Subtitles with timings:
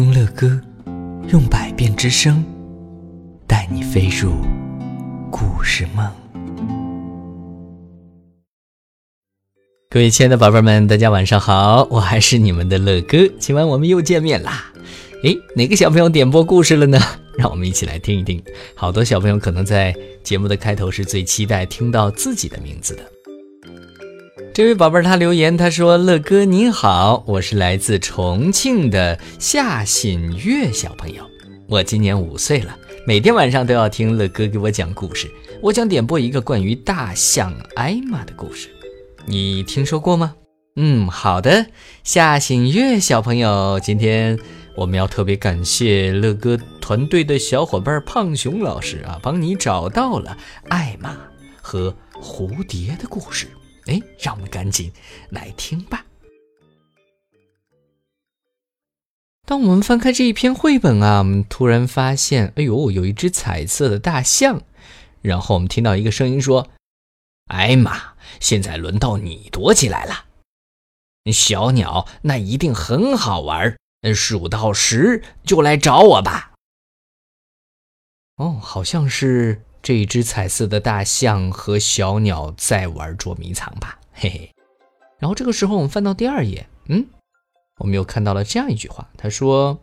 [0.00, 0.58] 听乐歌，
[1.28, 2.42] 用百变之声
[3.46, 4.32] 带你飞入
[5.30, 6.10] 故事梦。
[9.90, 13.28] 各位亲爱的宝贝们，大家晚上好，我还是你们的乐哥。
[13.38, 14.72] 今晚我们又见面啦！
[15.22, 16.98] 诶，哪个小朋友点播故事了呢？
[17.36, 18.42] 让我们一起来听一听。
[18.74, 23.02] 好多小朋友可能在节目的开头是最期待听到自己的名字的。
[24.52, 31.24] 这位宝贝儿他留言，他说：“乐哥你好，我是来自重庆的夏新月小朋友，
[31.68, 32.76] 我今年五岁了，
[33.06, 35.30] 每天晚上都要听乐哥给我讲故事。
[35.62, 38.68] 我想点播一个关于大象艾玛的故事，
[39.24, 40.34] 你听说过吗？
[40.74, 41.66] 嗯，好的，
[42.02, 44.36] 夏新月小朋友，今天
[44.74, 50.36] 我们要特别感谢乐哥团队的小伙伴胖熊老师啊，帮你找到了
[50.68, 51.16] 艾玛
[51.62, 53.46] 和蝴蝶的故事。”
[53.86, 54.92] 哎，让我们赶紧
[55.30, 56.04] 来听吧。
[59.46, 64.62] 当我们翻开这一篇绘本啊，我们突然发现，哎呦，有一只彩色的大象。
[65.22, 66.68] 然后我们听到一个声音说
[67.50, 70.26] ：“艾玛，现在轮到你躲起来了。
[71.32, 73.76] 小鸟，那一定很好玩。
[74.14, 76.52] 数到十就来找我吧。”
[78.36, 79.62] 哦，好像是。
[79.82, 84.50] 这一只彩色的大象和小鸟在玩捉迷藏吧，嘿嘿。
[85.18, 87.06] 然后这个时候，我们翻到第二页，嗯，
[87.78, 89.78] 我们又看到了这样一句话，他说：“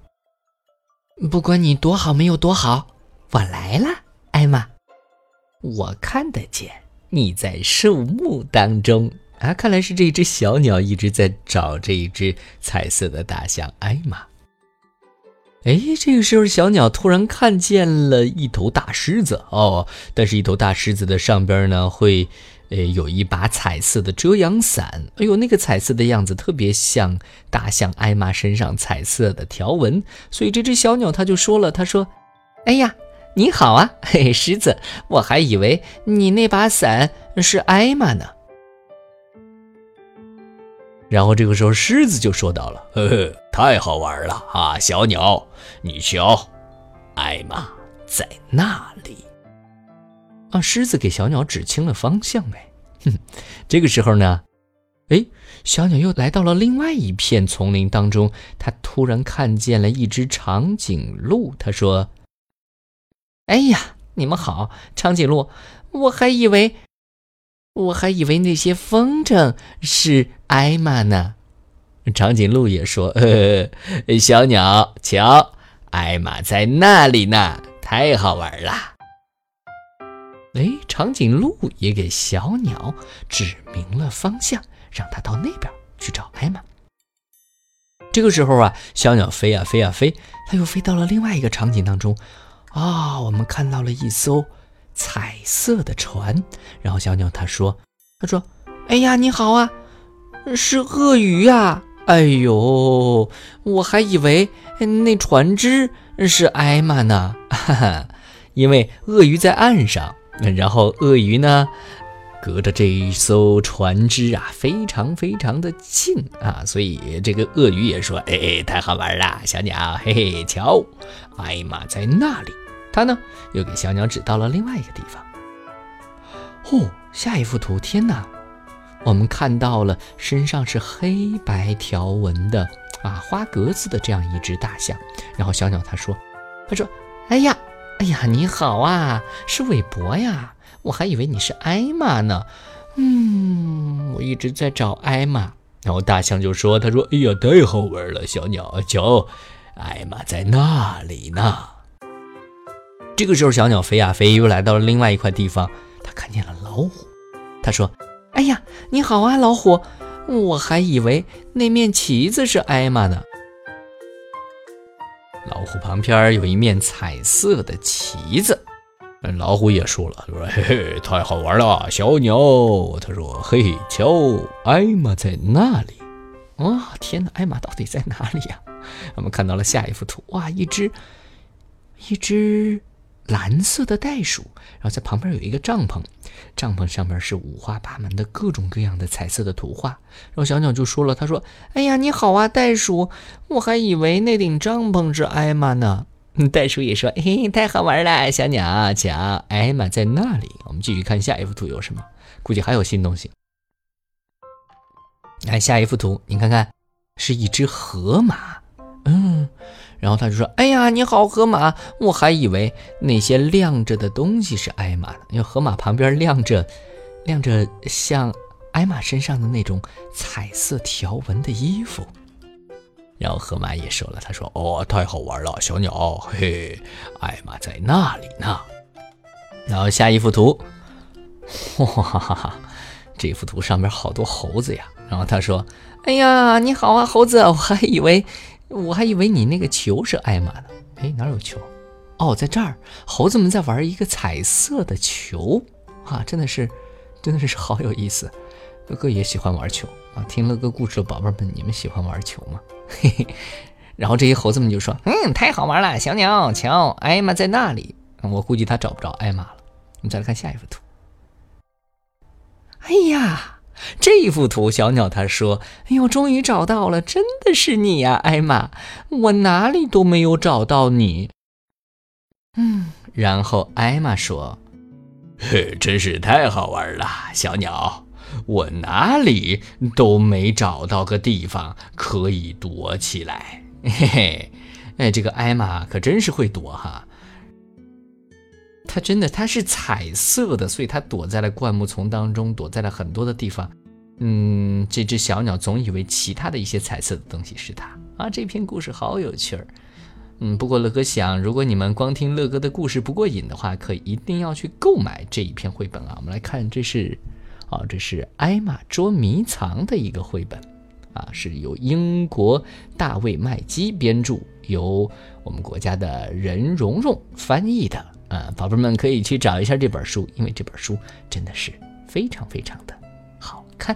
[1.32, 2.96] 不管你多好没有多好，
[3.32, 3.88] 我来了，
[4.32, 4.68] 艾玛，
[5.62, 6.72] 我看得见
[7.10, 14.26] 你在树木当中啊。”看来是这只小鸟一直在找这一只彩色的大象艾玛。
[15.68, 22.30] 哎，这个时候小鸟突然看见了一头大狮子哦，但是，一头大狮子的上边呢会，
[22.70, 25.08] 呃，有一把彩色的遮阳伞。
[25.18, 30.02] 哎呦，那个彩色的样子特别像大象艾玛身上彩色的条纹。
[30.32, 32.08] 所以这只小鸟它就说了，它说
[32.66, 32.96] ：“哎呀，
[33.36, 34.78] 你好啊，嘿，狮子，
[35.10, 38.26] 我还以为你那把伞是艾玛呢。”
[41.10, 45.48] 然后这个时候，狮子就说到了：“呵呵，太好玩了啊，小鸟，
[45.82, 46.48] 你瞧，
[47.16, 47.68] 艾玛
[48.06, 49.18] 在那里。”
[50.54, 52.44] 啊，狮子给小鸟指清了方向。
[52.52, 52.70] 哎，
[53.06, 53.18] 哼，
[53.68, 54.44] 这个时候呢，
[55.10, 55.26] 哎，
[55.64, 61.56] 小鸟又来到了另外一片丛林当中，它突然看见了一只长颈鹿。
[61.58, 62.12] 它说
[63.48, 65.50] ：“哎呀，你们好，长颈鹿，
[65.90, 66.76] 我还以为……”
[67.74, 71.37] 我还以为那些风筝是艾玛呢。
[72.14, 73.70] 长颈鹿也说：“呵
[74.08, 75.54] 呵小鸟，瞧，
[75.92, 78.74] 艾玛在那里呢，太好玩了。”
[80.56, 82.94] 哎，长颈鹿也给小鸟
[83.30, 86.62] 指明了方向，让它到那边去找艾玛。
[88.12, 90.16] 这个时候啊，小鸟飞呀飞呀飞，
[90.48, 92.18] 它又飞到了另外一个场景当中。
[92.72, 94.46] 啊，我们看到了一艘。
[95.00, 96.44] 彩色的船，
[96.82, 97.78] 然后小鸟它说
[98.18, 98.42] ：“他说，
[98.88, 99.70] 哎呀，你好啊，
[100.56, 101.84] 是鳄鱼呀！
[102.08, 103.30] 哎呦，
[103.64, 104.48] 我还以为
[104.80, 108.08] 那船只是艾玛呢，哈哈，
[108.54, 110.16] 因为鳄鱼在岸上，
[110.56, 111.68] 然后鳄鱼呢，
[112.42, 120.86] 隔着这一艘船只啊，非常非常的近啊，所以这个鳄鱼也说：哎哎，太好玩了，小鸟，嘿嘿，瞧，
[121.36, 122.54] 艾玛在那里。”
[122.94, 123.18] 他呢，
[123.52, 125.22] 又给小鸟指到了另外一个地方。
[126.72, 128.26] 哦，下一幅图，天哪！
[129.08, 132.68] 我们看到了身上是黑白条纹的
[133.04, 134.98] 啊，花格子的这样一只大象。
[135.38, 136.14] 然后小鸟他说
[136.68, 136.86] ：“他说，
[137.30, 137.58] 哎呀，
[138.00, 142.44] 哎呀，你好啊，是韦伯呀，我还以为你是艾玛呢。
[142.96, 145.54] 嗯，我一直在找艾玛。”
[145.84, 149.26] 然后大象就说：“他说，哎呀，太好玩了，小鸟，瞧，
[149.76, 151.60] 艾玛在那里呢。”
[153.16, 155.72] 这个时候，小鸟飞呀飞，又来到了另外一块地方。
[156.04, 156.92] 它看见了老虎，
[157.64, 157.90] 它说
[158.34, 158.62] ：“哎呀，
[158.92, 159.80] 你好啊，老虎！
[160.28, 163.24] 我还以为那面旗子是艾玛呢。”
[165.50, 168.64] 老虎旁边有一面彩色的旗子。
[169.38, 172.38] 老虎也说了：“说嘿嘿，太好玩了，小鸟。”
[173.02, 174.12] 他说：“嘿，瞧，
[174.64, 175.98] 艾玛在那里。”
[176.58, 178.60] 哇，天哪，艾玛到底在哪里呀？
[179.16, 180.92] 我们看到了下一幅图，哇，一只，
[182.10, 182.82] 一只。
[183.28, 184.44] 蓝色的袋鼠，
[184.80, 186.02] 然后在旁边有一个帐篷，
[186.56, 189.90] 帐篷上面是五花八门的各种各样的彩色的图画。
[189.90, 191.44] 然后小鸟就说了：“他说，
[191.74, 193.10] 哎呀，你好啊，袋鼠，
[193.50, 196.08] 我还以为那顶帐篷是艾玛呢。
[196.54, 202.04] ”袋鼠也说：“嘿，太好玩了，小鸟，瞧，艾玛在那里。”我们继续看下一幅图有什么？
[202.44, 203.32] 估计还有新东西。
[205.46, 206.72] 看下一幅图，你看看，
[207.18, 208.62] 是一只河马。
[210.00, 211.74] 然后他就说：“哎呀，你好，河马！
[212.00, 216.66] 我还以为那些亮着的东西是艾玛呢，因为河马旁边亮着，
[217.26, 218.34] 亮着像
[218.74, 219.82] 艾玛身上的那种
[220.14, 222.06] 彩色条纹的衣服。”
[223.18, 226.80] 然后河马也说了：“他说，哦，太好玩了，小鸟，嘿，
[227.20, 228.60] 艾玛在那里呢。”
[229.68, 230.60] 然后下一幅图，
[231.80, 232.54] 哇哈哈，
[233.18, 234.86] 这幅图上面好多猴子呀。
[235.10, 235.66] 然后他说
[236.06, 237.40] ：“哎呀，你好啊，猴子！
[237.40, 238.24] 我还以为，
[238.70, 240.66] 我还以为你那个球是艾玛呢。
[240.96, 241.60] 哎，哪有球？
[242.18, 242.76] 哦，在这儿，
[243.06, 245.62] 猴子们在玩一个彩色的球
[246.06, 246.70] 啊，真的是，
[247.22, 248.32] 真的是好有意思。
[248.88, 250.24] 哥哥也喜欢玩球啊。
[250.24, 252.60] 听乐哥故事的宝贝们，你们喜欢玩球吗？
[252.88, 253.28] 嘿嘿。
[253.96, 257.96] 然后这些猴子们就说：嗯，太好玩了，小鸟，瞧，艾玛在那里。
[258.24, 259.56] 我估计他找不着艾玛了。
[259.98, 260.80] 我们再来看下一幅图。
[262.80, 263.57] 哎呀！
[264.00, 268.72] 这幅图，小鸟他说：“哎呦，终于找到了，真的是你呀，艾玛！
[269.10, 271.30] 我哪里都没有找到你。”
[272.58, 274.60] 嗯，然后艾玛说
[275.40, 278.06] ：“嘿，真是太好玩了，小鸟，
[278.46, 279.64] 我哪里
[279.96, 284.52] 都没找到个地方可以躲起来。”嘿嘿，
[284.98, 287.07] 哎，这个艾玛可真是会躲哈。
[288.88, 293.70] 它真的，它是彩色的，所以它躲在了灌木丛当中，躲在了很多的地方。
[294.20, 298.30] 嗯，这只小鸟总以为其他的一些彩色的东西是它啊。
[298.30, 299.68] 这篇故事好有趣儿。
[300.40, 306.16] 嗯，不过乐哥想，如果你们光听乐哥的故事不过瘾的话，可一定要去购买这一篇绘本啊。
[306.18, 307.16] 我们来看，这是
[307.70, 310.60] 啊，这是艾玛捉迷藏的一个绘本
[311.14, 312.64] 啊，是由英国
[312.96, 315.10] 大卫麦基编著，由
[315.44, 318.17] 我们国家的任蓉蓉翻译的。
[318.56, 320.98] 宝贝们可以去找一下这本书，因为这本书
[321.30, 321.72] 真的是
[322.08, 322.94] 非常非常的
[323.40, 323.96] 好看。